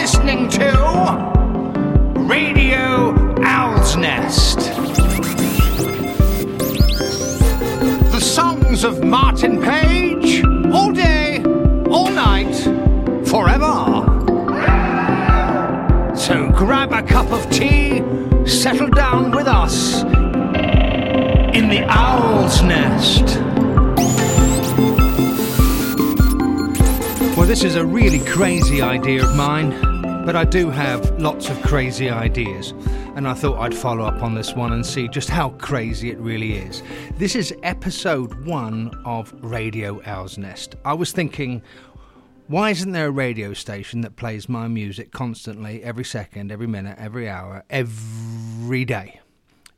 [0.00, 0.64] listening to
[2.16, 4.56] Radio Owl's Nest.
[8.10, 10.42] The songs of Martin Page,
[10.72, 11.42] all day,
[11.90, 12.54] all night,
[13.28, 13.76] forever.
[16.16, 18.02] So grab a cup of tea,
[18.46, 20.02] settle down with us
[21.52, 23.38] in the Owl's Nest.
[27.50, 29.70] This is a really crazy idea of mine,
[30.24, 32.70] but I do have lots of crazy ideas,
[33.16, 36.18] and I thought I'd follow up on this one and see just how crazy it
[36.18, 36.80] really is.
[37.16, 40.76] This is episode one of Radio Owl's Nest.
[40.84, 41.60] I was thinking,
[42.46, 46.98] why isn't there a radio station that plays my music constantly, every second, every minute,
[47.00, 49.18] every hour, every day?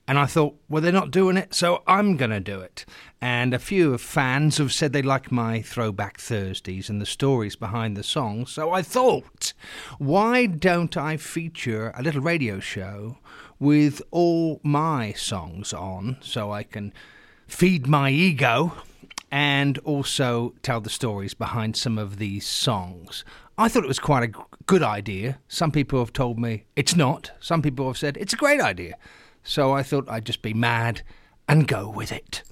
[0.06, 2.84] And I thought, well, they're not doing it, so I'm going to do it.
[3.22, 7.96] And a few fans have said they like my Throwback Thursdays and the stories behind
[7.96, 8.50] the songs.
[8.50, 9.52] So I thought,
[9.98, 13.18] why don't I feature a little radio show
[13.60, 16.92] with all my songs on so I can
[17.46, 18.72] feed my ego
[19.30, 23.24] and also tell the stories behind some of these songs?
[23.56, 24.32] I thought it was quite a
[24.66, 25.38] good idea.
[25.46, 27.30] Some people have told me it's not.
[27.38, 28.96] Some people have said it's a great idea.
[29.44, 31.02] So I thought I'd just be mad
[31.48, 32.42] and go with it.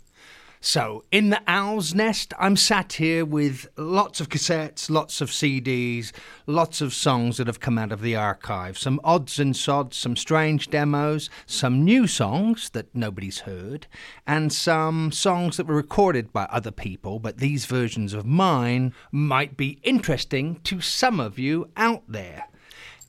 [0.62, 6.12] So, in the Owl's Nest, I'm sat here with lots of cassettes, lots of CDs,
[6.47, 8.77] lots of songs that have come out of the archive.
[8.77, 13.86] Some odds and sods, some strange demos, some new songs that nobody's heard,
[14.27, 19.56] and some songs that were recorded by other people, but these versions of mine might
[19.56, 22.48] be interesting to some of you out there.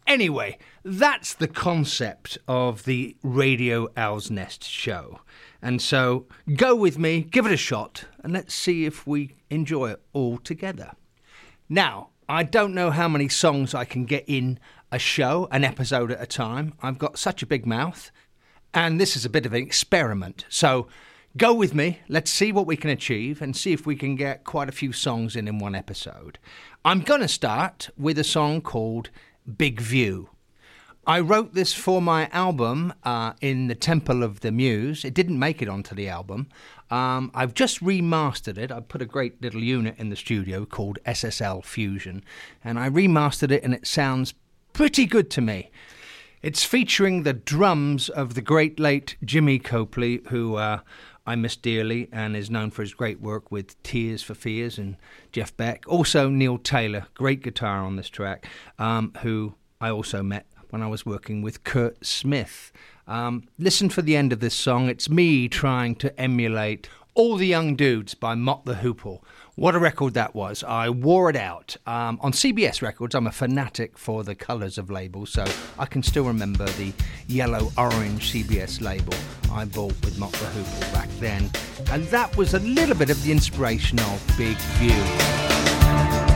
[0.08, 5.20] Anyway, that's the concept of the Radio Owl's Nest show.
[5.62, 9.92] And so go with me, give it a shot, and let's see if we enjoy
[9.92, 10.92] it all together.
[11.70, 14.60] Now, I don't know how many songs I can get in
[14.92, 16.74] a show, an episode at a time.
[16.82, 18.12] I've got such a big mouth,
[18.74, 20.46] and this is a bit of an experiment.
[20.50, 20.88] So
[21.38, 24.44] go with me, let's see what we can achieve, and see if we can get
[24.44, 26.40] quite a few songs in in one episode.
[26.84, 29.10] I'm going to start with a song called
[29.58, 30.30] Big View.
[31.06, 35.04] I wrote this for my album uh, in the Temple of the Muse.
[35.04, 36.48] It didn't make it onto the album.
[36.92, 38.72] Um, I've just remastered it.
[38.72, 42.24] I put a great little unit in the studio called SSL Fusion,
[42.64, 44.36] and I remastered it, and it sounds
[44.74, 45.72] pretty good to me.
[46.44, 50.82] It's featuring the drums of the great late Jimmy Copley, who uh,
[51.26, 54.98] I miss dearly and is known for his great work with Tears for Fears and
[55.32, 55.84] Jeff Beck.
[55.88, 58.46] Also, Neil Taylor, great guitar on this track,
[58.78, 62.72] um, who I also met when I was working with Curt Smith.
[63.08, 64.90] Um, listen for the end of this song.
[64.90, 69.22] It's me trying to emulate All the Young Dudes by Mott the Hoople.
[69.56, 70.64] What a record that was.
[70.64, 71.76] I wore it out.
[71.86, 75.46] Um, on CBS Records, I'm a fanatic for the colours of labels, so
[75.78, 76.94] I can still remember the
[77.28, 79.14] yellow orange CBS label
[79.52, 81.52] I bought with Mott the Hoople back then.
[81.92, 86.31] And that was a little bit of the inspiration of Big View.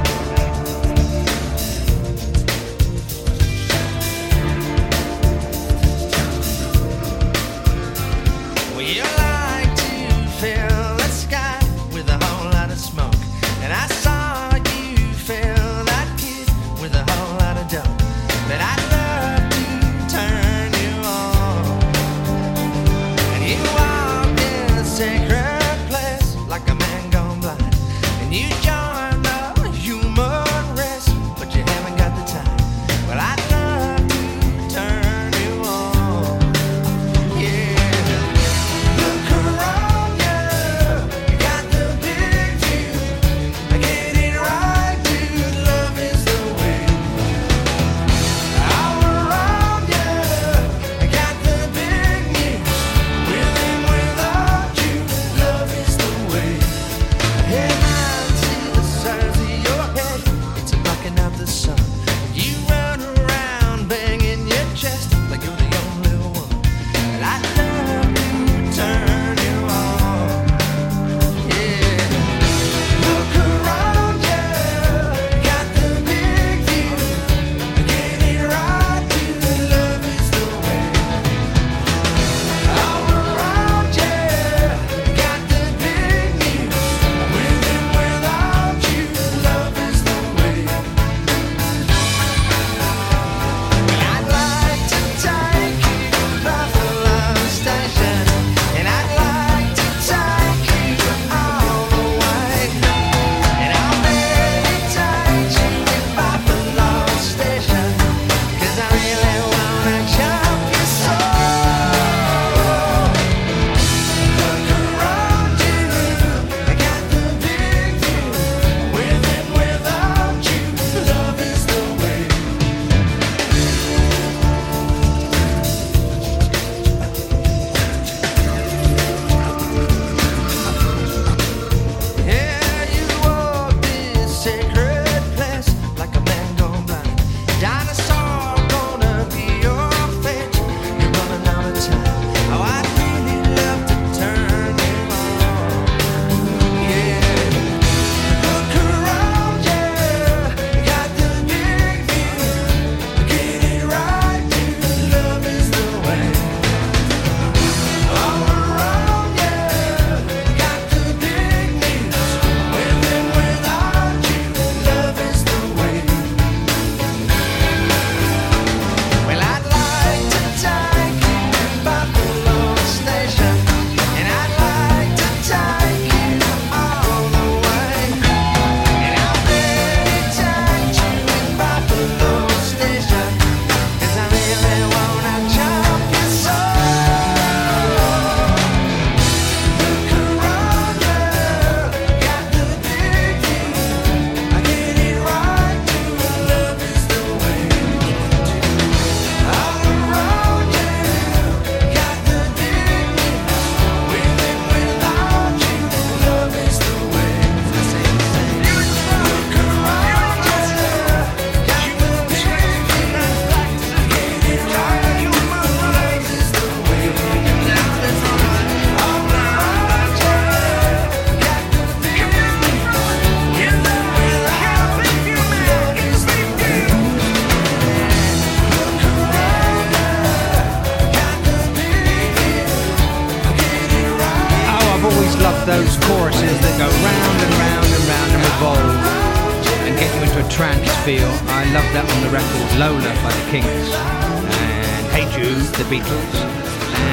[246.00, 246.36] Beatles.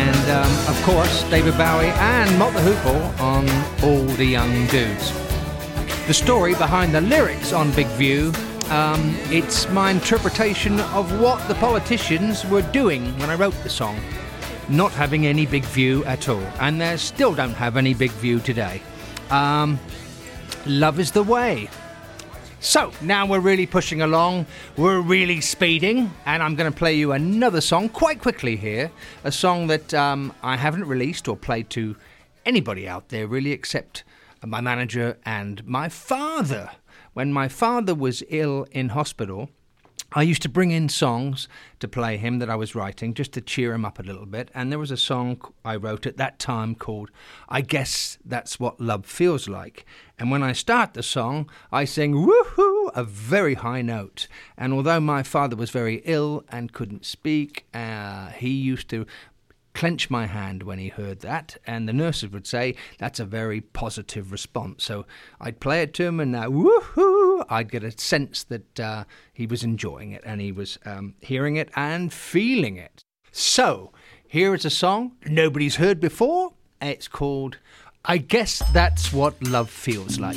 [0.01, 3.49] And um, of course, David Bowie and Mott the Hoople on
[3.85, 5.13] All the Young Dudes.
[6.07, 8.33] The story behind the lyrics on Big View
[8.71, 14.01] um, it's my interpretation of what the politicians were doing when I wrote the song
[14.69, 18.41] not having any big view at all, and they still don't have any big view
[18.41, 18.81] today.
[19.31, 19.79] Um,
[20.65, 21.69] love is the way.
[22.63, 27.11] So now we're really pushing along, we're really speeding, and I'm going to play you
[27.11, 28.93] another song quite quickly here.
[29.25, 31.97] A song that um, I haven't released or played to
[32.47, 34.05] anybody out there really, except
[34.47, 36.71] my manager and my father.
[37.15, 39.51] When my father was ill in hospital,
[40.15, 41.49] I used to bring in songs
[41.81, 44.51] to play him that I was writing just to cheer him up a little bit.
[44.55, 47.11] And there was a song I wrote at that time called
[47.49, 49.87] I Guess That's What Love Feels Like.
[50.19, 54.29] And when I start the song, I sing woohoo, a very high note.
[54.57, 59.07] And although my father was very ill and couldn't speak, uh, he used to
[59.75, 63.61] clench my hand when he heard that, and the nurses would say that's a very
[63.61, 64.85] positive response.
[64.85, 65.07] So
[65.41, 67.45] I'd play it to him, and uh, woohoo!
[67.49, 71.57] I'd get a sense that uh, he was enjoying it and he was um, hearing
[71.57, 73.03] it and feeling it.
[73.31, 73.93] So
[74.27, 76.53] here is a song nobody's heard before.
[76.81, 77.59] It's called
[78.05, 80.37] I Guess That's What Love Feels Like.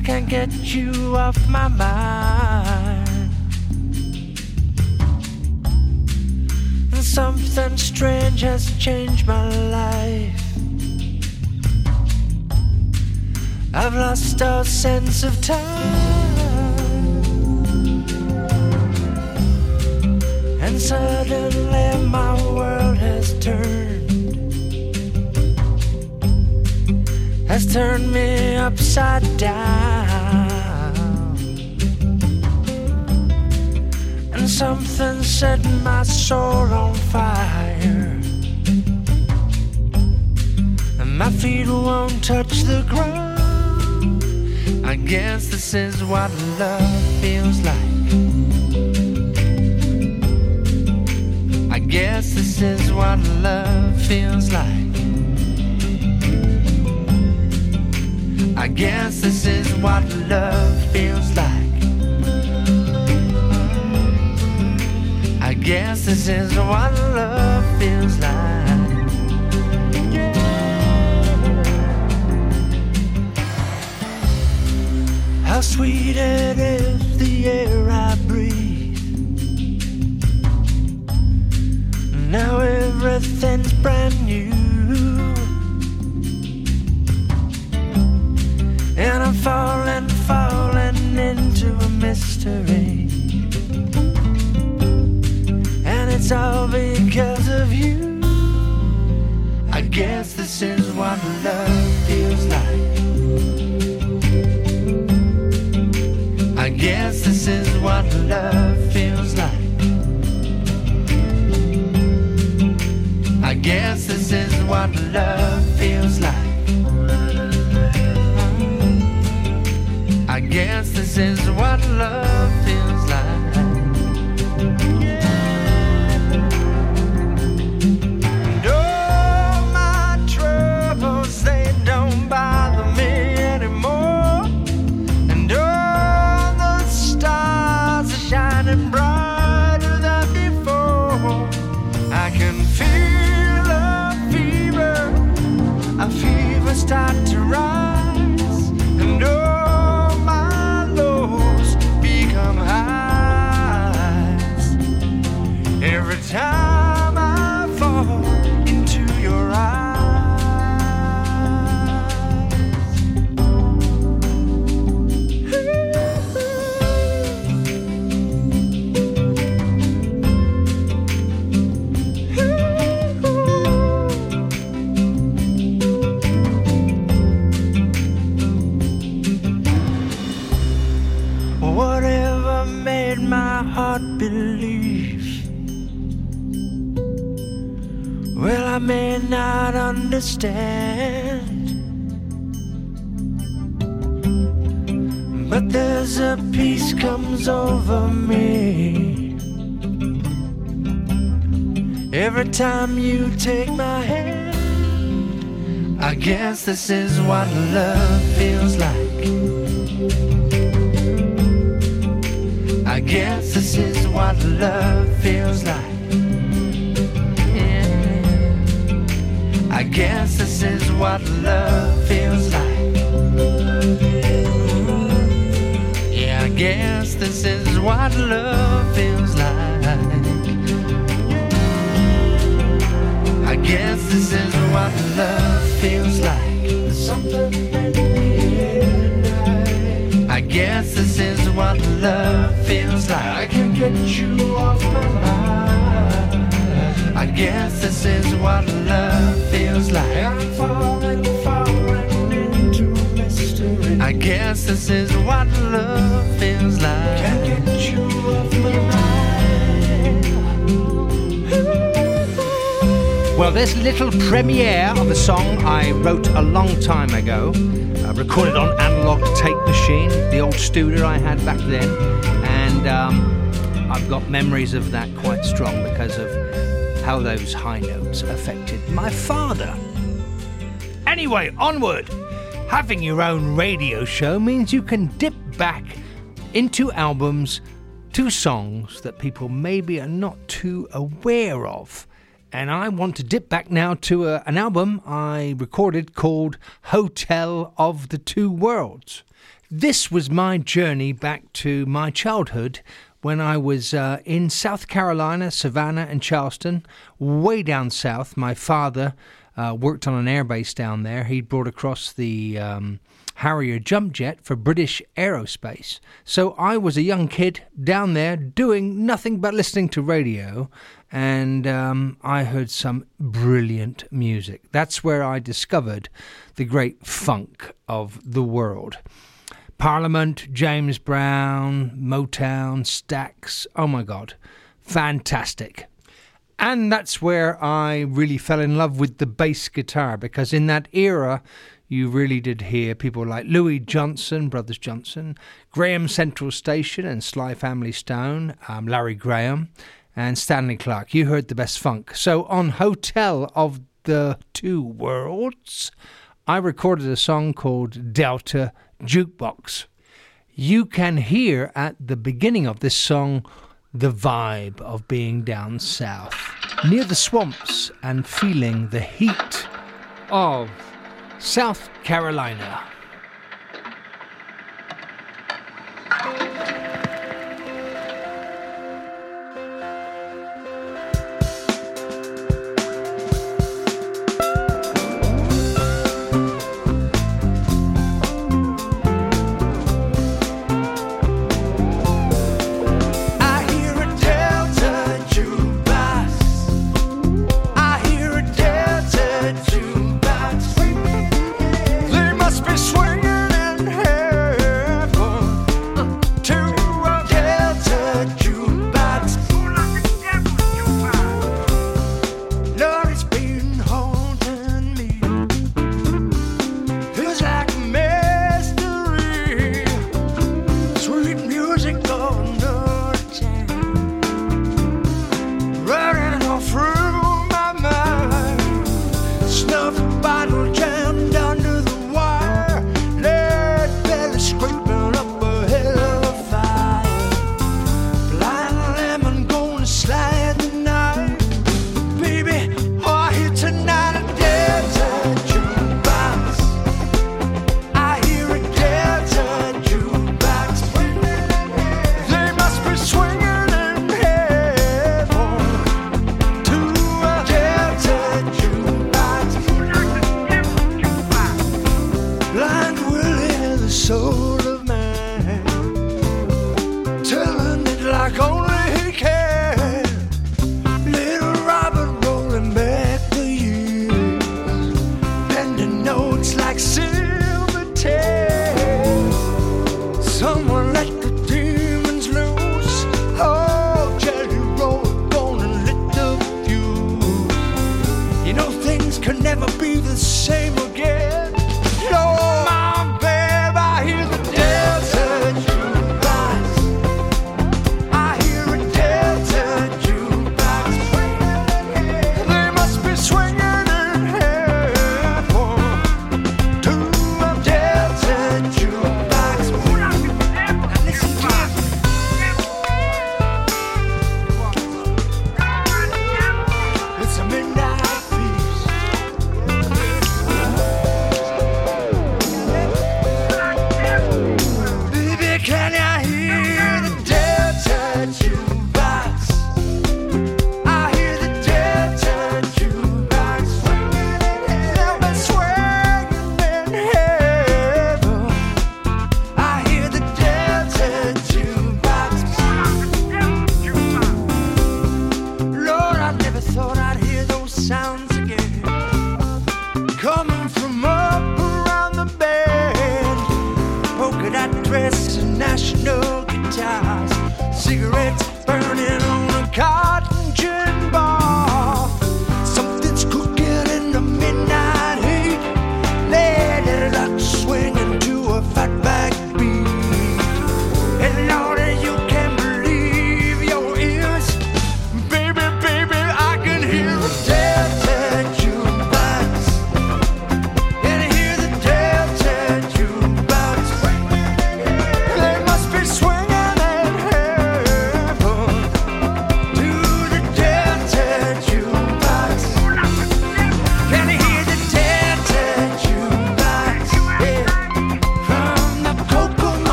[0.00, 3.30] I can't get you off my mind.
[6.90, 10.42] And something strange has changed my life.
[13.74, 15.58] I've lost all sense of time.
[20.62, 23.99] And suddenly my world has turned.
[27.50, 30.52] Has turned me upside down.
[34.32, 38.20] And something set my soul on fire.
[41.00, 44.22] And my feet won't touch the ground.
[44.86, 47.90] I guess this is what love feels like.
[51.72, 54.89] I guess this is what love feels like.
[58.60, 61.82] I guess this is what love feels like.
[65.40, 68.28] I guess this is what love feels like.
[75.46, 79.00] How sweet it is, the air I breathe.
[82.28, 84.59] Now everything's brand new.
[92.10, 93.06] Mystery.
[95.84, 98.20] And it's all because of you.
[99.70, 102.82] I guess this is what love feels like.
[106.58, 109.68] I guess this is what love feels like.
[113.50, 116.50] I guess this is what love feels like.
[120.36, 122.29] I guess this is what love
[190.20, 191.48] understand,
[195.48, 199.38] but there's a peace comes over me.
[202.12, 204.54] Every time you take my hand,
[206.04, 209.20] I guess this is what love feels like.
[212.86, 215.89] I guess this is what love feels like.
[219.80, 222.94] I guess this is what love feels like.
[223.88, 224.92] Mm-hmm.
[226.12, 229.86] Yeah, I guess this is what love feels like.
[233.48, 236.92] I guess this is what love feels like.
[236.92, 237.54] Something
[240.30, 243.24] I guess this is what love feels like.
[243.24, 245.39] I can get you off my mind.
[247.14, 250.16] I guess this is what love feels like.
[250.16, 254.00] I'm falling, falling into mystery.
[254.00, 257.18] I guess this is what love feels like.
[257.18, 259.00] Can't get you off my mind.
[263.38, 267.52] Well, this little premiere of a song I wrote a long time ago,
[268.04, 271.88] uh, recorded on analog tape machine, the old studio I had back then,
[272.44, 276.28] and um, I've got memories of that quite strong because of
[277.10, 279.76] how those high notes affected my father.
[281.08, 282.08] Anyway, onward!
[282.68, 285.82] Having your own radio show means you can dip back
[286.54, 287.62] into albums
[288.12, 292.06] to songs that people maybe are not too aware of.
[292.52, 297.74] And I want to dip back now to a, an album I recorded called Hotel
[297.76, 299.24] of the Two Worlds.
[299.68, 302.82] This was my journey back to my childhood
[303.22, 306.86] when I was uh, in South Carolina, Savannah, and Charleston,
[307.18, 308.36] way down south.
[308.36, 309.14] My father
[309.56, 311.24] uh, worked on an airbase down there.
[311.24, 313.00] He brought across the um,
[313.40, 315.98] Harrier jump jet for British Aerospace.
[316.24, 320.70] So I was a young kid down there doing nothing but listening to radio,
[321.10, 324.62] and um, I heard some brilliant music.
[324.72, 326.08] That's where I discovered
[326.56, 328.98] the great funk of the world.
[329.80, 333.66] Parliament, James Brown, Motown, Stax.
[333.74, 334.34] Oh my God,
[334.82, 335.86] fantastic.
[336.58, 340.86] And that's where I really fell in love with the bass guitar because in that
[340.92, 341.42] era,
[341.88, 345.38] you really did hear people like Louis Johnson, Brothers Johnson,
[345.70, 349.70] Graham Central Station and Sly Family Stone, um, Larry Graham,
[350.14, 351.14] and Stanley Clarke.
[351.14, 352.14] You heard the best funk.
[352.14, 355.90] So on Hotel of the Two Worlds,
[356.46, 359.86] I recorded a song called Delta Jukebox.
[360.54, 363.46] You can hear at the beginning of this song
[363.92, 366.34] the vibe of being down south,
[366.88, 369.66] near the swamps and feeling the heat
[370.30, 370.70] of
[371.38, 372.84] South Carolina.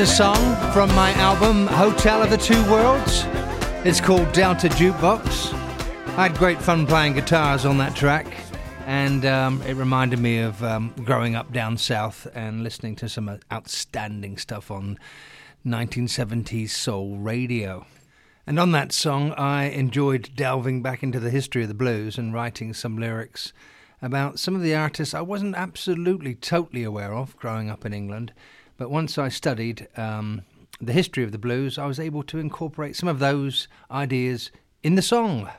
[0.00, 3.24] A song from my album Hotel of the Two Worlds.
[3.84, 5.52] It's called Delta Jukebox.
[6.16, 8.26] I had great fun playing guitars on that track,
[8.86, 13.40] and um, it reminded me of um, growing up down south and listening to some
[13.52, 14.98] outstanding stuff on
[15.66, 17.84] 1970s soul radio.
[18.46, 22.32] And on that song, I enjoyed delving back into the history of the blues and
[22.32, 23.52] writing some lyrics
[24.00, 28.32] about some of the artists I wasn't absolutely totally aware of growing up in England.
[28.80, 30.40] But once I studied um,
[30.80, 34.50] the history of the blues, I was able to incorporate some of those ideas
[34.82, 35.50] in the song.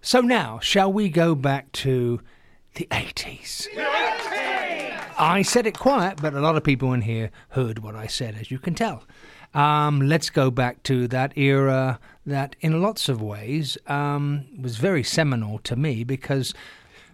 [0.00, 2.22] So now, shall we go back to
[2.76, 3.68] the 80s?
[5.18, 8.34] I said it quiet, but a lot of people in here heard what I said,
[8.40, 9.04] as you can tell.
[9.52, 15.02] Um, let's go back to that era that, in lots of ways, um, was very
[15.02, 16.54] seminal to me because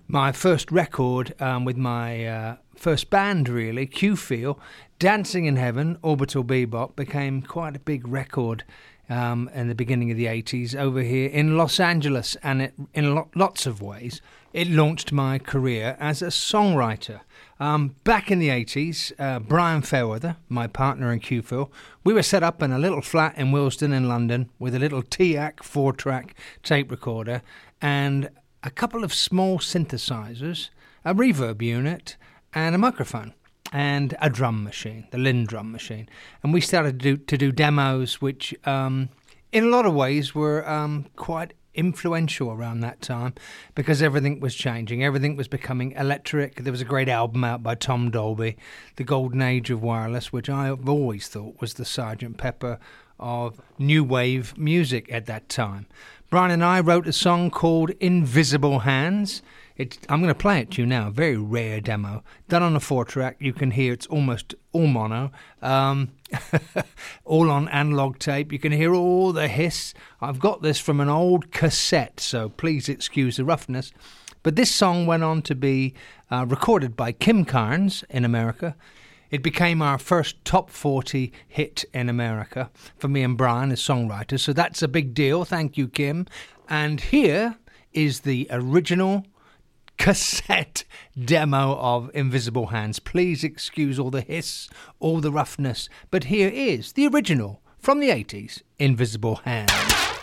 [0.06, 4.58] my first record um, with my uh, first band, really, Q Feel,
[5.00, 8.64] Dancing in Heaven, Orbital Bebop, became quite a big record
[9.08, 12.36] um, in the beginning of the 80s over here in Los Angeles.
[12.42, 14.20] And it, in lo- lots of ways,
[14.52, 17.20] it launched my career as a songwriter.
[17.58, 21.72] Um, back in the 80s, uh, Brian Fairweather, my partner in Q Feel,
[22.04, 25.02] we were set up in a little flat in Willesden in London with a little
[25.02, 27.40] TEAC four track tape recorder
[27.80, 28.28] and
[28.62, 30.68] a couple of small synthesizers,
[31.06, 32.18] a reverb unit,
[32.52, 33.32] and a microphone
[33.72, 36.08] and a drum machine, the Linn drum machine.
[36.42, 39.10] And we started to do, to do demos, which um,
[39.52, 43.32] in a lot of ways were um, quite influential around that time
[43.74, 45.04] because everything was changing.
[45.04, 46.56] Everything was becoming electric.
[46.56, 48.56] There was a great album out by Tom Dolby,
[48.96, 52.78] The Golden Age of Wireless, which I've always thought was the Sergeant Pepper
[53.18, 55.86] of new wave music at that time.
[56.28, 59.42] Brian and I wrote a song called Invisible Hands.
[59.80, 61.08] It, I'm going to play it to you now.
[61.08, 63.36] A very rare demo, done on a four track.
[63.38, 66.10] You can hear it's almost all mono, um,
[67.24, 68.52] all on analog tape.
[68.52, 69.94] You can hear all the hiss.
[70.20, 73.90] I've got this from an old cassette, so please excuse the roughness.
[74.42, 75.94] But this song went on to be
[76.30, 78.76] uh, recorded by Kim Carnes in America.
[79.30, 84.40] It became our first top 40 hit in America for me and Brian as songwriters,
[84.40, 85.46] so that's a big deal.
[85.46, 86.26] Thank you, Kim.
[86.68, 87.56] And here
[87.94, 89.24] is the original
[90.00, 90.84] cassette
[91.26, 92.98] demo of Invisible Hands.
[93.00, 98.08] Please excuse all the hiss, all the roughness, but here is the original from the
[98.08, 100.19] 80s Invisible Hands.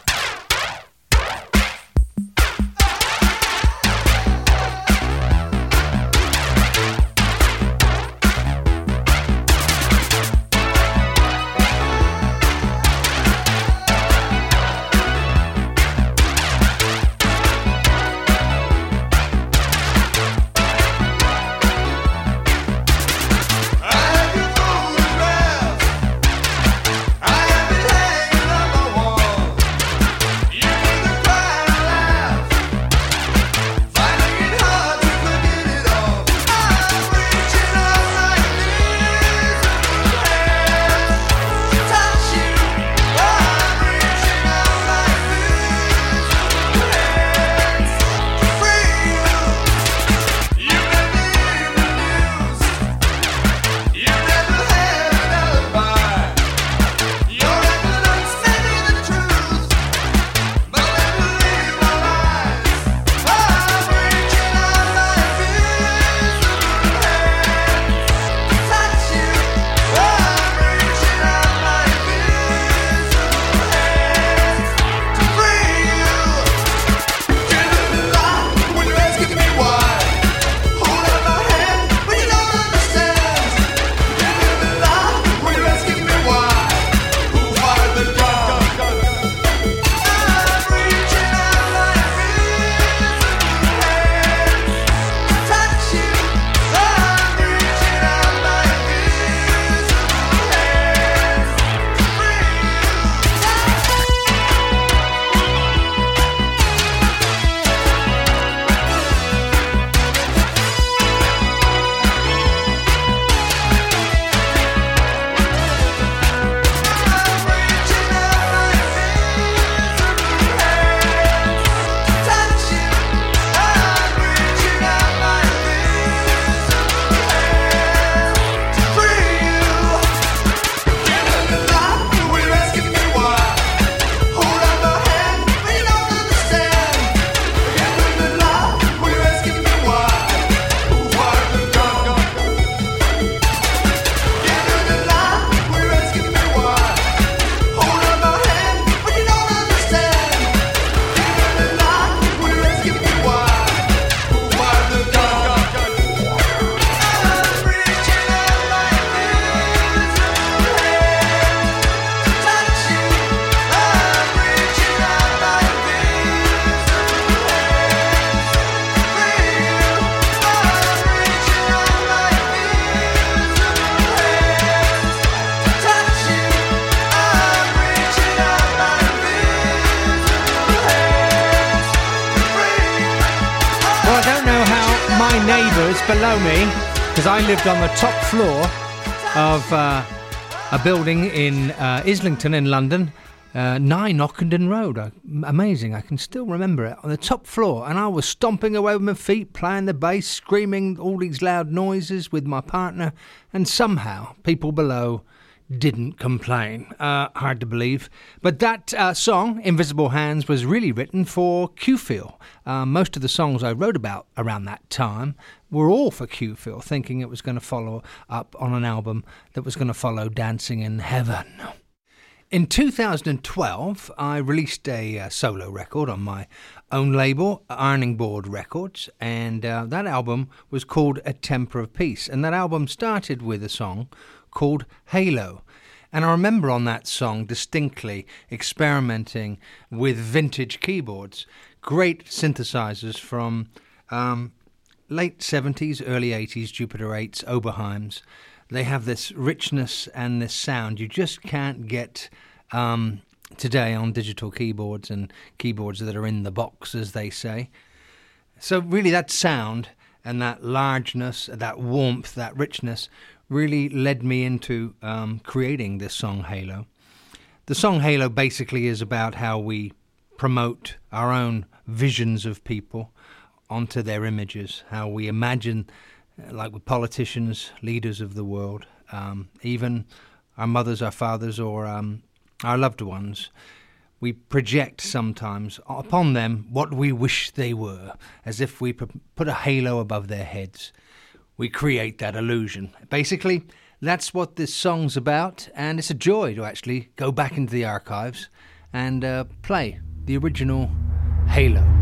[186.07, 186.65] Below me,
[187.09, 188.61] because I lived on the top floor
[189.35, 190.01] of uh,
[190.71, 193.11] a building in uh, Islington in London,
[193.53, 194.97] uh, 9 Ockendon Road.
[194.97, 195.09] Uh,
[195.43, 196.97] amazing, I can still remember it.
[197.03, 200.29] On the top floor, and I was stomping away with my feet, playing the bass,
[200.29, 203.11] screaming all these loud noises with my partner,
[203.51, 205.23] and somehow people below
[205.69, 206.87] didn't complain.
[206.99, 208.09] Uh, hard to believe.
[208.41, 212.39] But that uh, song, Invisible Hands, was really written for Q-Feel.
[212.65, 215.35] Uh, most of the songs I wrote about around that time
[215.69, 219.63] were all for Q-Feel, thinking it was going to follow up on an album that
[219.63, 221.45] was going to follow Dancing in Heaven.
[222.49, 226.47] In 2012, I released a uh, solo record on my
[226.93, 232.29] own label, Ironing Board Records, and uh, that album was called A Temper of Peace.
[232.29, 234.07] And that album started with a song
[234.51, 235.63] called Halo.
[236.13, 239.57] And I remember on that song distinctly experimenting
[239.91, 241.45] with vintage keyboards,
[241.81, 243.67] great synthesizers from
[244.09, 244.53] um,
[245.09, 248.21] late 70s, early 80s, Jupiter 8s, Oberheims.
[248.69, 252.29] They have this richness and this sound you just can't get
[252.71, 253.21] um,
[253.55, 257.69] today on digital keyboards and keyboards that are in the box, as they say.
[258.59, 259.89] So, really, that sound
[260.25, 263.07] and that largeness, that warmth, that richness
[263.49, 266.85] really led me into um, creating this song Halo.
[267.67, 269.93] The song Halo basically is about how we
[270.37, 273.11] promote our own visions of people
[273.69, 275.89] onto their images, how we imagine,
[276.41, 280.05] uh, like with politicians, leaders of the world, um, even
[280.57, 282.23] our mothers, our fathers, or um,
[282.63, 283.49] our loved ones.
[284.19, 288.13] We project sometimes upon them what we wish they were,
[288.45, 290.91] as if we put a halo above their heads
[291.57, 292.93] we create that illusion.
[293.09, 293.63] Basically,
[294.01, 297.85] that's what this song's about, and it's a joy to actually go back into the
[297.85, 298.47] archives
[298.93, 300.89] and uh, play the original
[301.47, 301.96] Halo.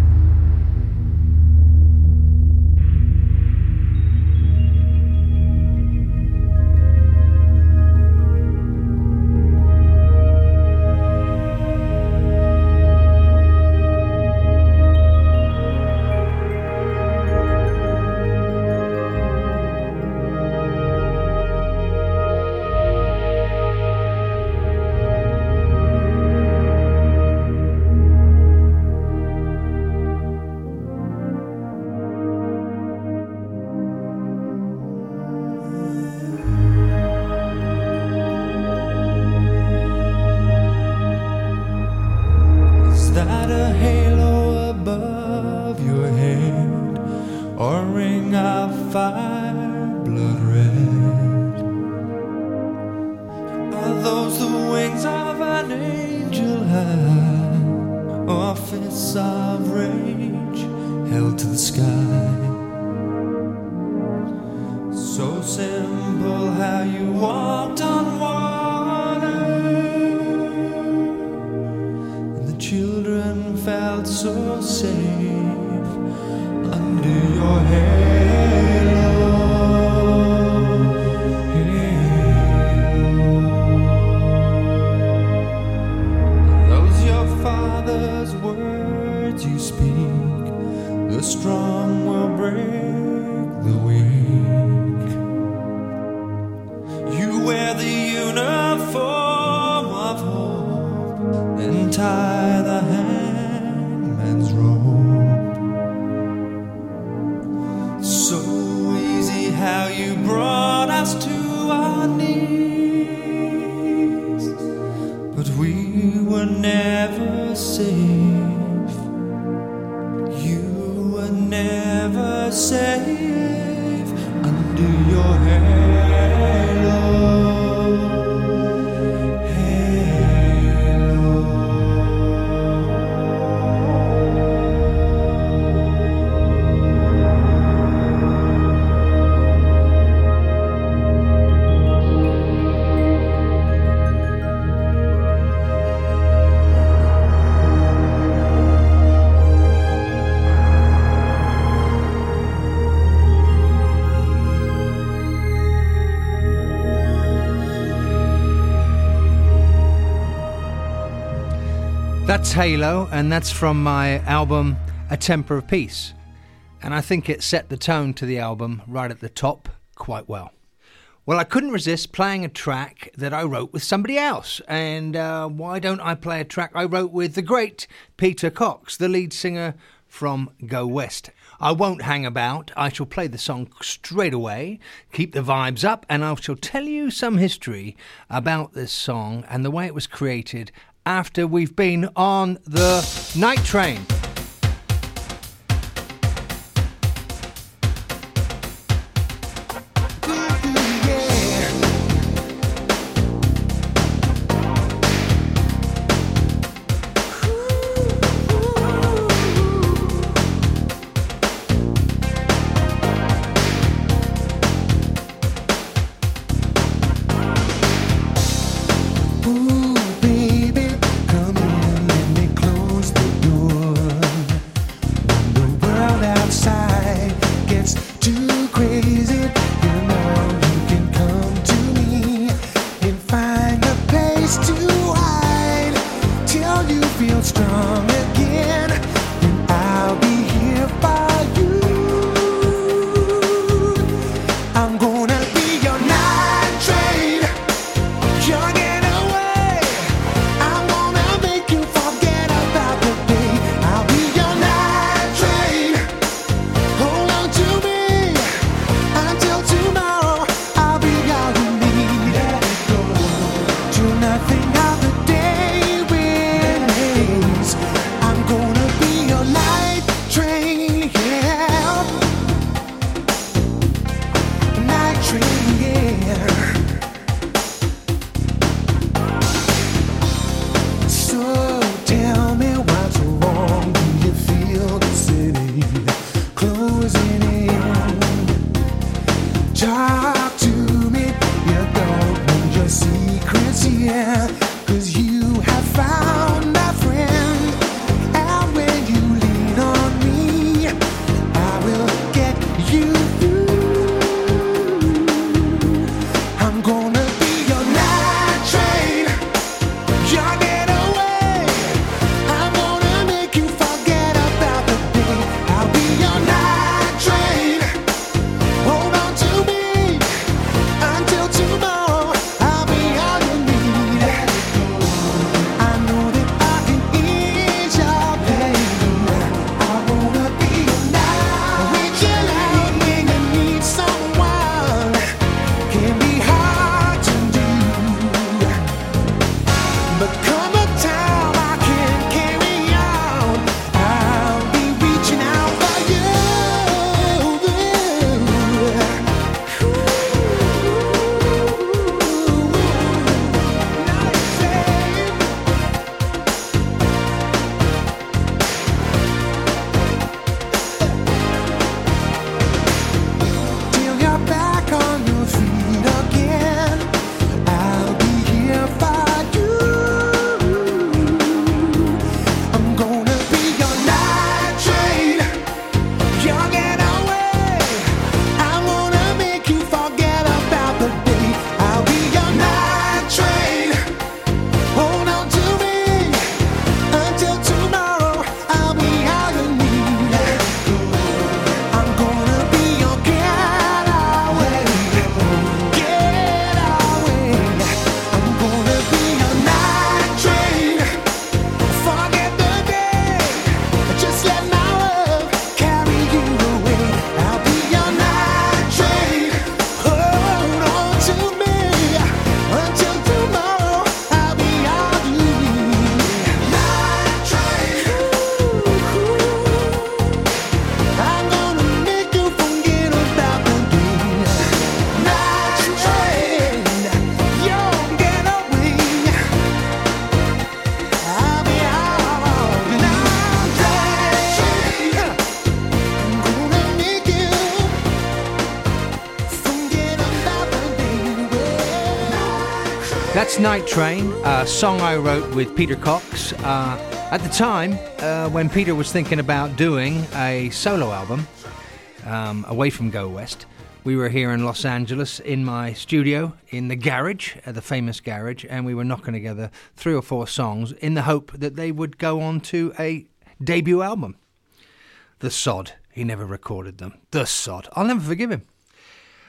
[162.35, 164.75] That's Halo, and that's from my album
[165.09, 166.13] A Temper of Peace.
[166.81, 170.27] And I think it set the tone to the album right at the top quite
[170.27, 170.51] well.
[171.25, 174.59] Well, I couldn't resist playing a track that I wrote with somebody else.
[174.67, 178.97] And uh, why don't I play a track I wrote with the great Peter Cox,
[178.97, 179.73] the lead singer
[180.05, 181.29] from Go West.
[181.61, 182.69] I won't hang about.
[182.75, 184.81] I shall play the song straight away,
[185.13, 187.95] keep the vibes up, and I shall tell you some history
[188.29, 190.73] about this song and the way it was created
[191.05, 194.05] after we've been on the night train.
[443.95, 446.51] Train, a song I wrote with Peter Cox.
[446.51, 451.47] Uh, at the time, uh, when Peter was thinking about doing a solo album
[452.25, 453.67] um, away from Go West,
[454.03, 458.19] we were here in Los Angeles in my studio in the garage, uh, the famous
[458.19, 461.89] garage, and we were knocking together three or four songs in the hope that they
[461.89, 463.25] would go on to a
[463.63, 464.35] debut album.
[465.39, 465.93] The Sod.
[466.11, 467.13] He never recorded them.
[467.31, 467.87] The Sod.
[467.93, 468.63] I'll never forgive him.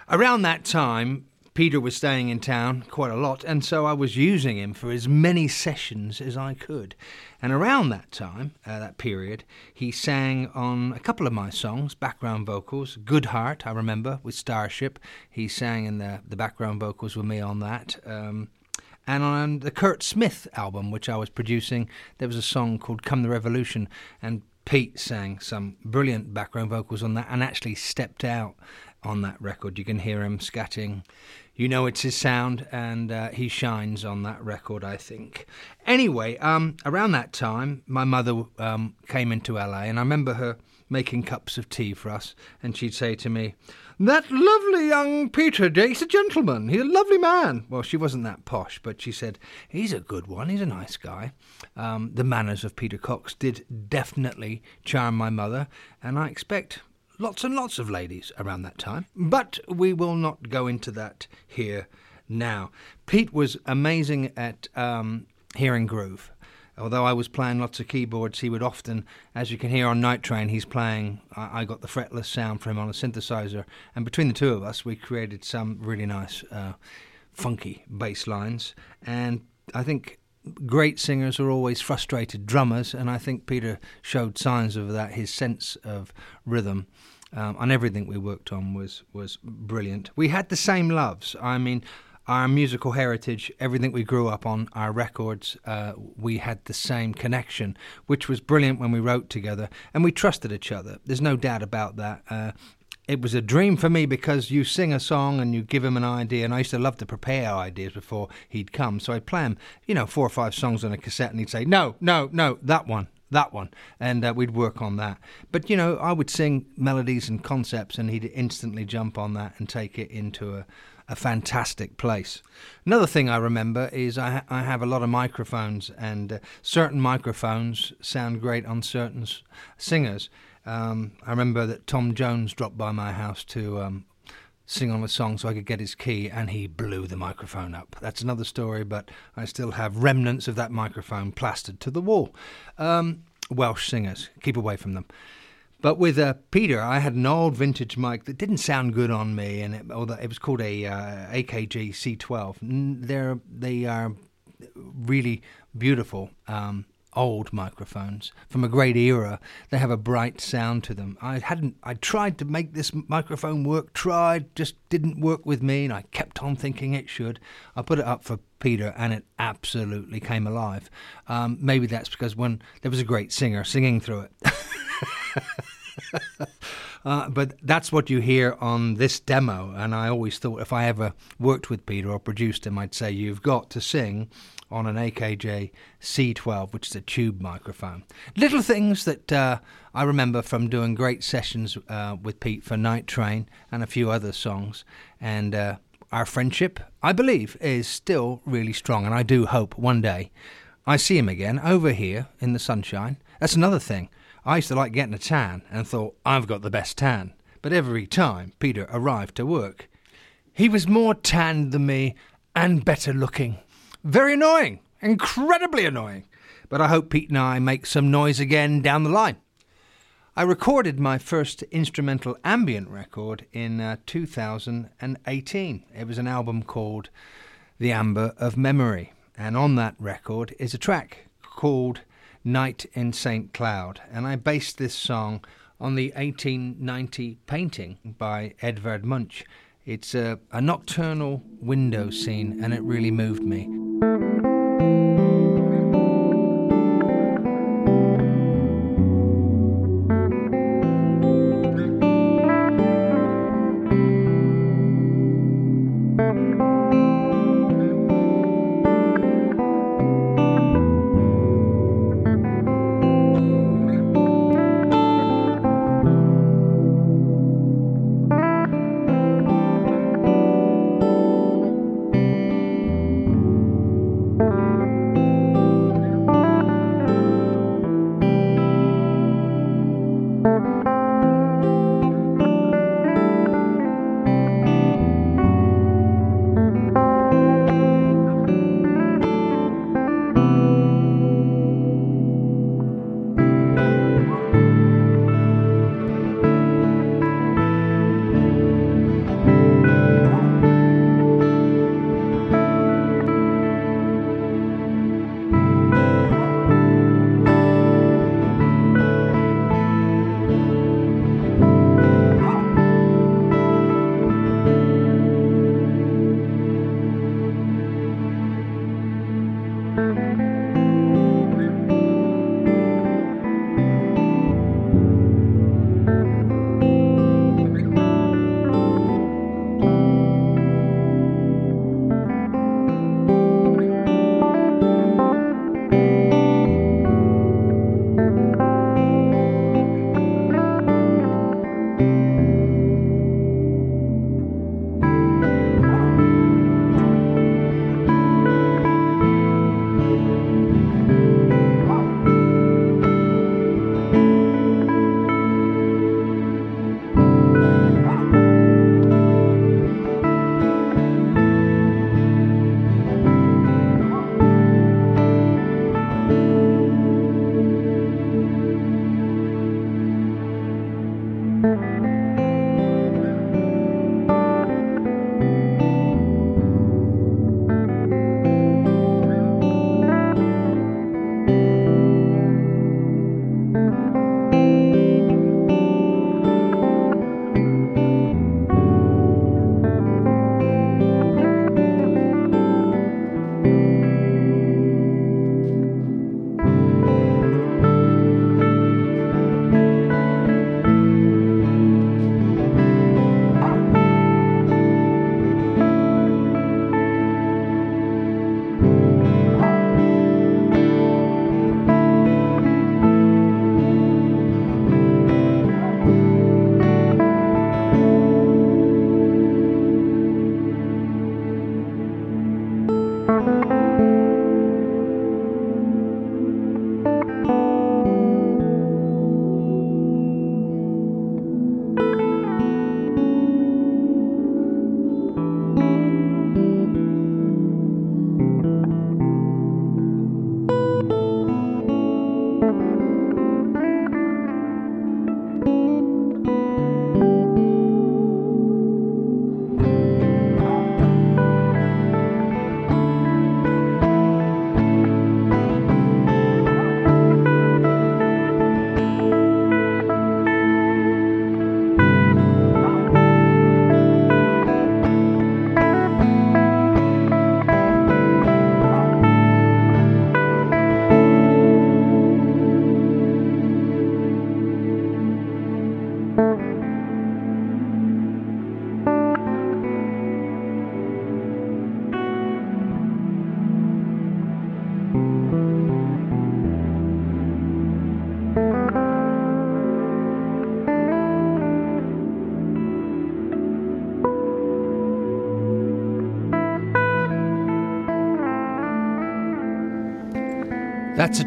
[0.09, 1.26] Around that time,
[1.57, 4.91] Peter was staying in town quite a lot, and so I was using him for
[4.91, 6.95] as many sessions as I could.
[7.41, 9.43] And around that time, uh, that period,
[9.73, 12.99] he sang on a couple of my songs, background vocals.
[13.03, 14.99] Good Heart, I remember, with Starship.
[15.31, 18.01] He sang in the, the background vocals with me on that.
[18.05, 18.49] Um,
[19.07, 21.89] and on the Curt Smith album, which I was producing,
[22.19, 23.89] there was a song called Come the Revolution,
[24.21, 28.57] and Pete sang some brilliant background vocals on that and actually stepped out
[29.07, 29.79] on that record.
[29.79, 31.03] You can hear him scatting
[31.57, 35.47] you know it's his sound, and uh, he shines on that record, I think.
[35.87, 40.59] Anyway, um, around that time, my mother um, came into LA, and I remember her
[40.91, 43.55] making cups of tea for us, and she'd say to me,
[43.99, 47.65] That lovely young Peter, he's a gentleman, he's a lovely man.
[47.71, 50.99] Well, she wasn't that posh, but she said, He's a good one, he's a nice
[50.99, 51.33] guy.
[51.75, 55.69] Um, the manners of Peter Cox did definitely charm my mother,
[56.03, 56.81] and I expect
[57.19, 59.07] lots and lots of ladies around that time.
[59.14, 61.89] But we will not go into that here
[62.29, 62.71] now.
[63.07, 66.31] Pete was amazing at um, hearing groove.
[66.79, 70.01] Although I was playing lots of keyboards, he would often, as you can hear on
[70.01, 71.23] Night Train, he's playing.
[71.35, 73.64] I, I got the fretless sound for him on a synthesizer,
[73.95, 76.75] and between the two of us, we created some really nice, uh,
[77.33, 78.75] funky bass lines.
[79.07, 80.19] And I think
[80.66, 85.12] great singers are always frustrated drummers, and I think Peter showed signs of that.
[85.12, 86.12] His sense of
[86.44, 86.86] rhythm
[87.32, 90.11] um, and everything we worked on was was brilliant.
[90.16, 91.36] We had the same loves.
[91.40, 91.82] I mean,
[92.26, 97.14] our musical heritage, everything we grew up on, our records, uh, we had the same
[97.14, 97.76] connection,
[98.07, 100.99] which was brilliant when we wrote together, and we trusted each other.
[101.05, 102.22] There's no doubt about that.
[102.28, 102.53] Uh,
[103.09, 105.97] it was a dream for me because you sing a song and you give him
[105.97, 108.99] an idea, and I used to love to prepare ideas before he'd come.
[109.01, 111.51] So I'd play him, you know, four or five songs on a cassette, and he'd
[111.51, 115.19] say, "No, no, no, that one, that one, and uh, we'd work on that.
[115.53, 119.55] But you know, I would sing melodies and concepts, and he'd instantly jump on that
[119.59, 120.67] and take it into a,
[121.09, 122.43] a fantastic place.
[122.85, 126.39] Another thing I remember is I, ha- I have a lot of microphones, and uh,
[126.63, 129.43] certain microphones sound great on certain s-
[129.77, 130.29] singers.
[130.67, 134.05] Um, I remember that Tom Jones dropped by my house to um,
[134.67, 137.75] sing on a song so I could get his key, and he blew the microphone
[137.75, 137.97] up.
[138.01, 142.35] That's another story, but I still have remnants of that microphone plastered to the wall.
[142.77, 145.07] Um, Welsh singers, keep away from them.
[145.81, 149.37] But with uh, Peter, I had an old vintage mic that didn't sound good on
[149.37, 152.57] me, and it, it was called a uh, AKG C12.
[152.61, 154.12] They're they are
[154.75, 155.43] really
[155.77, 156.31] beautiful.
[156.49, 156.87] Um,
[157.17, 159.41] old microphones from a great era.
[159.71, 161.19] They have a bright sound to them.
[161.21, 161.77] I hadn't.
[161.83, 163.93] I tried to make this microphone work.
[163.93, 167.41] Tried, just didn't work with me, and I kept on thinking it should.
[167.75, 170.91] I put it up for Peter, and it absolutely came alive.
[171.27, 174.53] Um, maybe that's because when there was a great singer singing through it.
[177.07, 179.73] Uh, but that's what you hear on this demo.
[179.77, 183.12] And I always thought if I ever worked with Peter or produced him, I'd say,
[183.12, 184.29] You've got to sing
[184.71, 188.05] on an AKG C12, which is a tube microphone.
[188.37, 189.59] Little things that uh,
[189.95, 194.11] I remember from doing great sessions uh, with Pete for Night Train and a few
[194.11, 194.85] other songs.
[195.21, 195.77] And uh,
[196.12, 199.07] our friendship, I believe, is still really strong.
[199.07, 200.31] And I do hope one day
[200.87, 203.19] I see him again over here in the sunshine.
[203.41, 204.09] That's another thing.
[204.45, 207.33] I used to like getting a tan and thought, I've got the best tan.
[207.61, 209.89] But every time Peter arrived to work,
[210.53, 212.14] he was more tanned than me
[212.55, 213.59] and better looking.
[214.07, 214.79] Very annoying.
[215.03, 216.27] Incredibly annoying.
[216.69, 219.35] But I hope Pete and I make some noise again down the line.
[220.37, 225.85] I recorded my first instrumental ambient record in uh, 2018.
[225.93, 227.11] It was an album called
[227.81, 229.13] The Amber of Memory.
[229.37, 232.03] And on that record is a track called
[232.45, 233.53] Night in St.
[233.53, 234.03] Cloud.
[234.13, 235.45] And I based this song
[235.81, 239.45] on the 1890 painting by Edvard Munch.
[239.87, 243.68] It's a, a nocturnal window scene and it really moved me.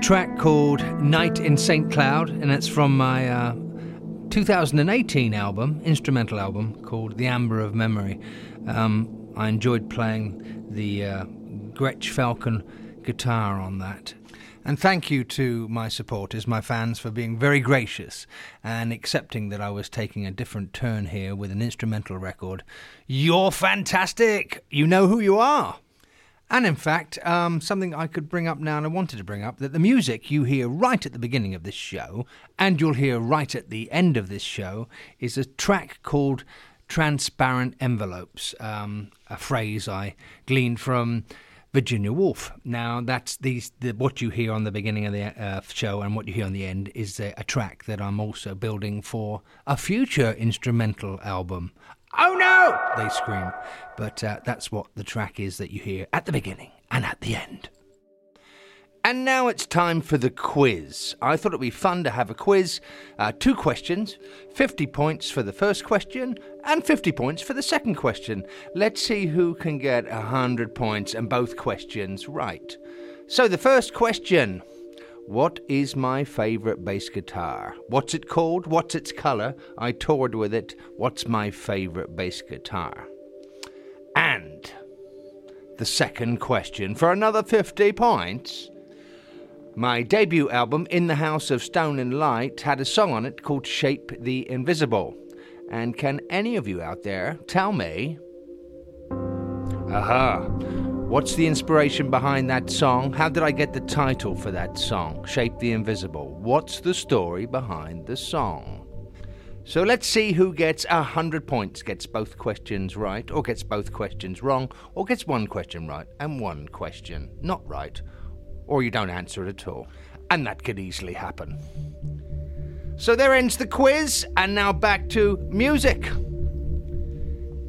[0.10, 1.92] Track called Night in St.
[1.92, 3.54] Cloud, and it's from my uh,
[4.32, 8.20] 2018 album, instrumental album, called The Amber of Memory.
[8.66, 11.26] Um, I enjoyed playing the uh,
[11.74, 12.64] Gretsch Falcon
[13.04, 14.16] guitar on that.
[14.66, 18.26] And thank you to my supporters, my fans, for being very gracious
[18.64, 22.64] and accepting that I was taking a different turn here with an instrumental record.
[23.06, 24.66] You're fantastic!
[24.72, 25.78] You know who you are!
[26.50, 29.44] And in fact, um, something I could bring up now and I wanted to bring
[29.44, 32.26] up that the music you hear right at the beginning of this show
[32.58, 34.88] and you'll hear right at the end of this show
[35.20, 36.44] is a track called
[36.88, 40.16] Transparent Envelopes, um, a phrase I
[40.48, 41.24] gleaned from
[41.72, 42.52] Virginia Woolf.
[42.66, 43.62] Now, that's the,
[43.96, 46.54] what you hear on the beginning of the uh, show and what you hear on
[46.54, 51.74] the end is a, a track that I'm also building for a future instrumental album.
[52.18, 53.02] Oh no!
[53.02, 53.52] They scream.
[53.98, 57.22] But uh, that's what the track is that you hear at the beginning and at
[57.22, 57.70] the end.
[59.04, 61.16] And now it's time for the quiz.
[61.22, 62.82] I thought it'd be fun to have a quiz.
[63.18, 64.18] Uh, two questions,
[64.54, 68.44] 50 points for the first question, and 50 points for the second question.
[68.76, 72.78] Let's see who can get 100 points and both questions right.
[73.28, 74.64] So, the first question
[75.30, 77.76] what is my favourite bass guitar?
[77.88, 78.66] What's it called?
[78.66, 79.54] What's its colour?
[79.78, 80.74] I toured with it.
[80.98, 83.08] What's my favourite bass guitar?
[84.16, 84.74] And
[85.78, 88.72] the second question for another 50 points.
[89.76, 93.44] My debut album, In the House of Stone and Light, had a song on it
[93.44, 95.16] called Shape the Invisible.
[95.70, 98.18] And can any of you out there tell me?
[99.92, 100.89] Aha!
[101.10, 103.12] What's the inspiration behind that song?
[103.14, 106.36] How did I get the title for that song, Shape the Invisible?
[106.36, 108.86] What's the story behind the song?
[109.64, 113.92] So let's see who gets a hundred points, gets both questions right, or gets both
[113.92, 118.00] questions wrong, or gets one question right and one question not right,
[118.68, 119.88] or you don't answer it at all.
[120.30, 121.58] And that could easily happen.
[122.98, 126.08] So there ends the quiz, and now back to music.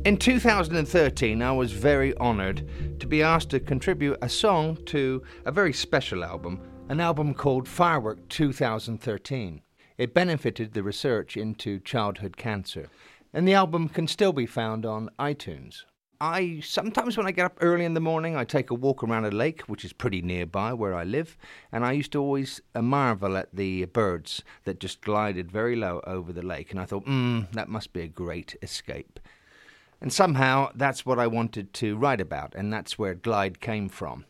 [0.03, 2.66] In 2013, I was very honoured
[3.01, 7.68] to be asked to contribute a song to a very special album, an album called
[7.68, 9.61] Firework 2013.
[9.98, 12.88] It benefited the research into childhood cancer,
[13.34, 15.84] and the album can still be found on iTunes.
[16.18, 19.26] I sometimes, when I get up early in the morning, I take a walk around
[19.26, 21.36] a lake, which is pretty nearby where I live,
[21.72, 26.01] and I used to always uh, marvel at the birds that just glided very low
[26.07, 26.70] over the lake.
[26.70, 29.20] And I thought, hmm, that must be a great escape.
[30.01, 34.24] And somehow that's what I wanted to write about, and that's where Glide came from.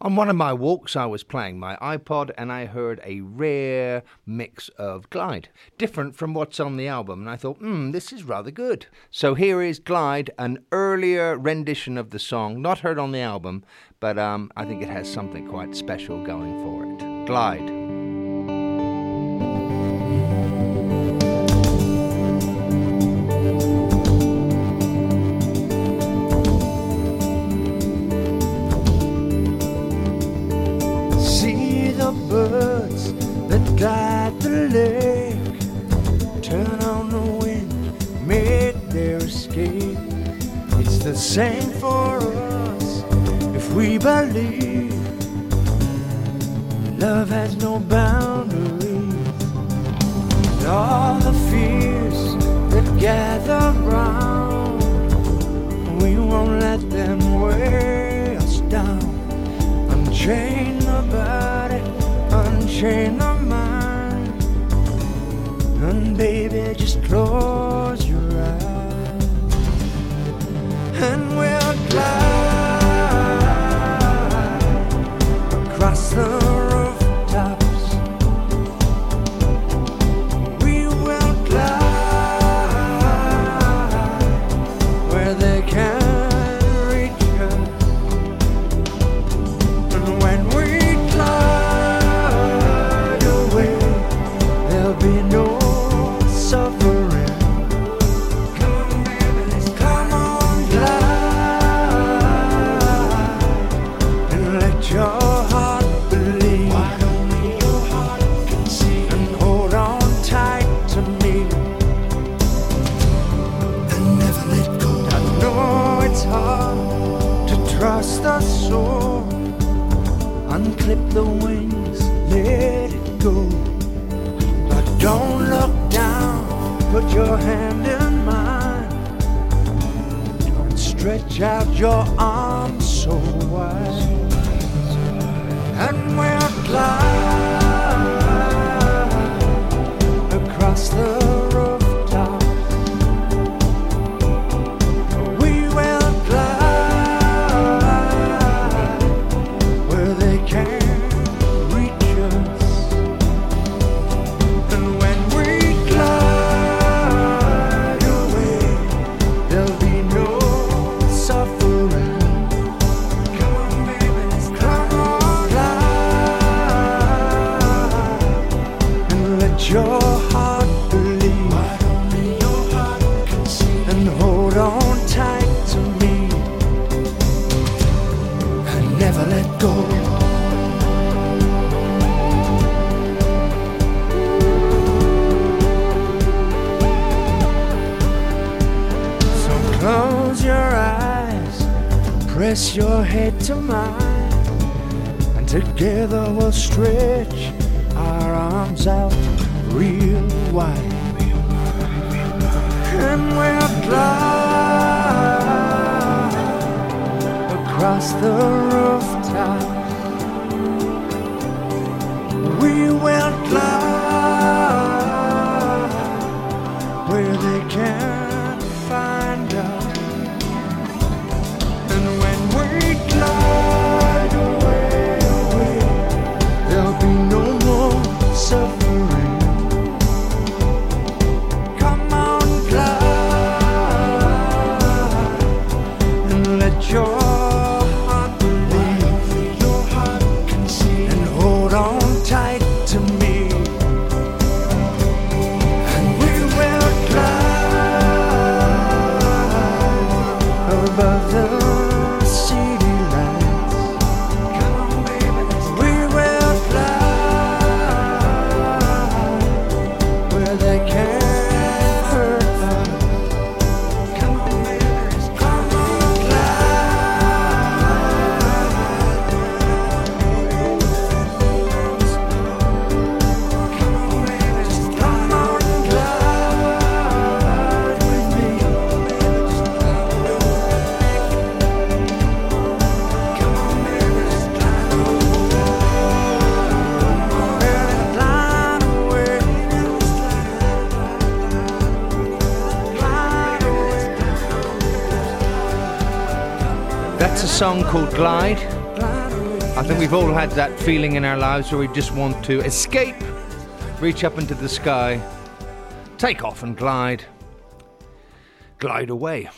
[0.00, 4.02] On one of my walks, I was playing my iPod and I heard a rare
[4.26, 5.48] mix of Glide,
[5.78, 7.20] different from what's on the album.
[7.20, 8.86] And I thought, hmm, this is rather good.
[9.10, 13.64] So here is Glide, an earlier rendition of the song, not heard on the album,
[14.00, 17.26] but um, I think it has something quite special going for it.
[17.26, 18.03] Glide.
[41.34, 43.02] Same for us
[43.56, 44.94] if we believe.
[46.96, 49.14] Love has no boundaries.
[50.46, 52.36] And all the fears
[52.72, 54.80] that gather round,
[56.00, 59.02] we won't let them weigh us down.
[59.90, 61.53] Unchain the body,
[62.74, 64.42] unchain the mind,
[65.82, 69.24] and baby, just close your eyes.
[71.00, 72.32] And we'll glide
[75.68, 76.43] across the
[192.54, 194.32] press your head to mine,
[195.36, 197.52] and together we'll stretch
[197.96, 199.12] our arms out
[199.72, 200.92] real wide.
[203.06, 204.44] And we'll glide
[207.58, 208.34] across the
[208.70, 209.62] rooftop.
[212.62, 212.74] We
[213.04, 213.73] will glide.
[297.54, 298.58] Song called Glide
[299.76, 302.58] I think we've all had that feeling in our lives where we just want to
[302.60, 303.14] escape,
[304.00, 305.20] reach up into the sky,
[306.18, 307.24] take off and glide,
[308.78, 309.48] glide away.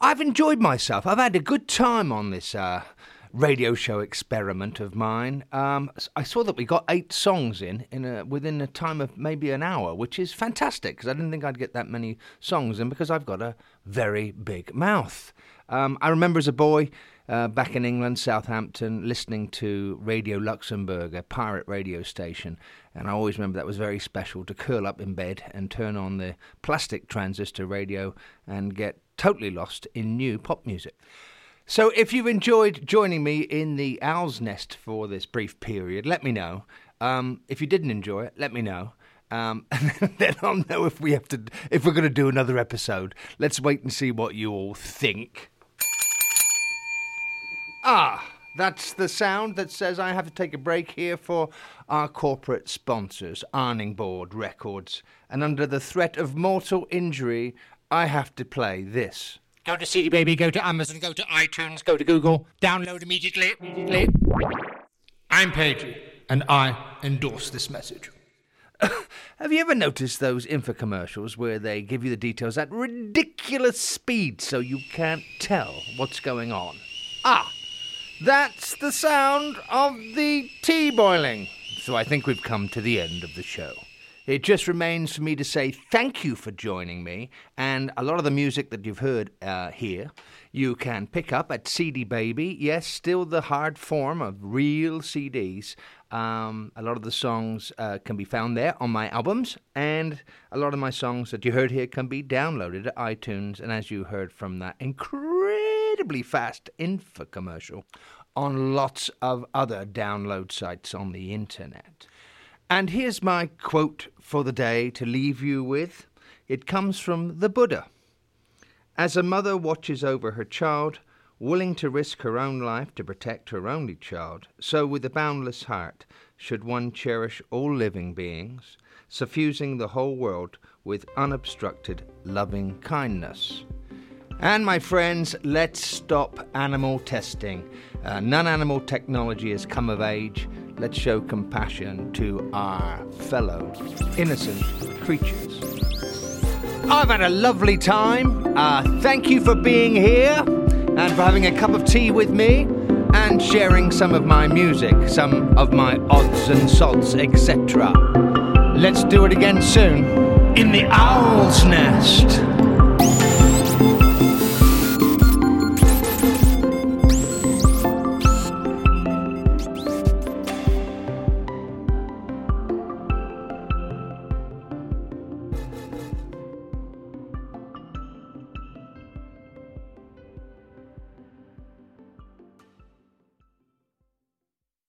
[0.00, 1.06] I've enjoyed myself.
[1.06, 2.82] I've had a good time on this uh,
[3.32, 5.44] radio show experiment of mine.
[5.52, 9.16] Um, I saw that we got eight songs in in a, within a time of
[9.16, 12.80] maybe an hour, which is fantastic because I didn't think I'd get that many songs
[12.80, 13.54] in because I've got a
[13.84, 15.32] very big mouth.
[15.68, 16.90] Um, I remember as a boy
[17.28, 22.58] uh, back in England, Southampton, listening to Radio Luxembourg, a pirate radio station.
[22.94, 25.96] And I always remember that was very special to curl up in bed and turn
[25.96, 28.14] on the plastic transistor radio
[28.46, 30.94] and get totally lost in new pop music.
[31.68, 36.22] So, if you've enjoyed joining me in the Owl's Nest for this brief period, let
[36.22, 36.62] me know.
[37.00, 38.92] Um, if you didn't enjoy it, let me know.
[39.32, 41.42] Um, and then I'll know if we have to,
[41.72, 43.16] if we're going to do another episode.
[43.40, 45.50] Let's wait and see what you all think.
[47.88, 51.50] Ah, that's the sound that says I have to take a break here for
[51.88, 55.04] our corporate sponsors, Arning Board Records.
[55.30, 57.54] And under the threat of mortal injury,
[57.88, 59.38] I have to play this.
[59.64, 63.52] Go to CD Baby, go to Amazon, go to iTunes, go to Google, download immediately.
[63.60, 64.08] immediately.
[65.30, 65.96] I'm Pagey,
[66.28, 68.10] and I endorse this message.
[68.80, 74.40] Have you ever noticed those infomercials where they give you the details at ridiculous speed
[74.40, 76.78] so you can't tell what's going on?
[77.24, 77.52] Ah,
[78.20, 81.48] that's the sound of the tea boiling.
[81.78, 83.74] So I think we've come to the end of the show.
[84.26, 88.18] It just remains for me to say thank you for joining me, and a lot
[88.18, 90.10] of the music that you've heard uh, here,
[90.50, 92.56] you can pick up at CD Baby.
[92.58, 95.76] Yes, still the hard form of real CDs.
[96.10, 100.20] Um, a lot of the songs uh, can be found there on my albums, and
[100.50, 103.60] a lot of my songs that you heard here can be downloaded at iTunes.
[103.60, 104.74] And as you heard from that
[105.96, 107.82] incredibly fast infomercial,
[108.36, 112.06] on lots of other download sites on the internet.
[112.68, 116.06] And here's my quote for the day to leave you with.
[116.48, 117.86] It comes from the Buddha.
[118.98, 120.98] As a mother watches over her child,
[121.38, 125.62] willing to risk her own life to protect her only child, so with a boundless
[125.62, 126.04] heart
[126.36, 128.76] should one cherish all living beings,
[129.08, 133.64] suffusing the whole world with unobstructed loving kindness.
[134.40, 137.68] And my friends, let's stop animal testing.
[138.04, 140.46] Uh, non animal technology has come of age.
[140.78, 143.72] Let's show compassion to our fellow
[144.18, 144.62] innocent
[145.00, 145.62] creatures.
[146.84, 148.56] I've had a lovely time.
[148.56, 152.68] Uh, thank you for being here and for having a cup of tea with me
[153.14, 157.90] and sharing some of my music, some of my odds and sods, etc.
[158.76, 160.04] Let's do it again soon
[160.58, 162.55] in the owl's nest.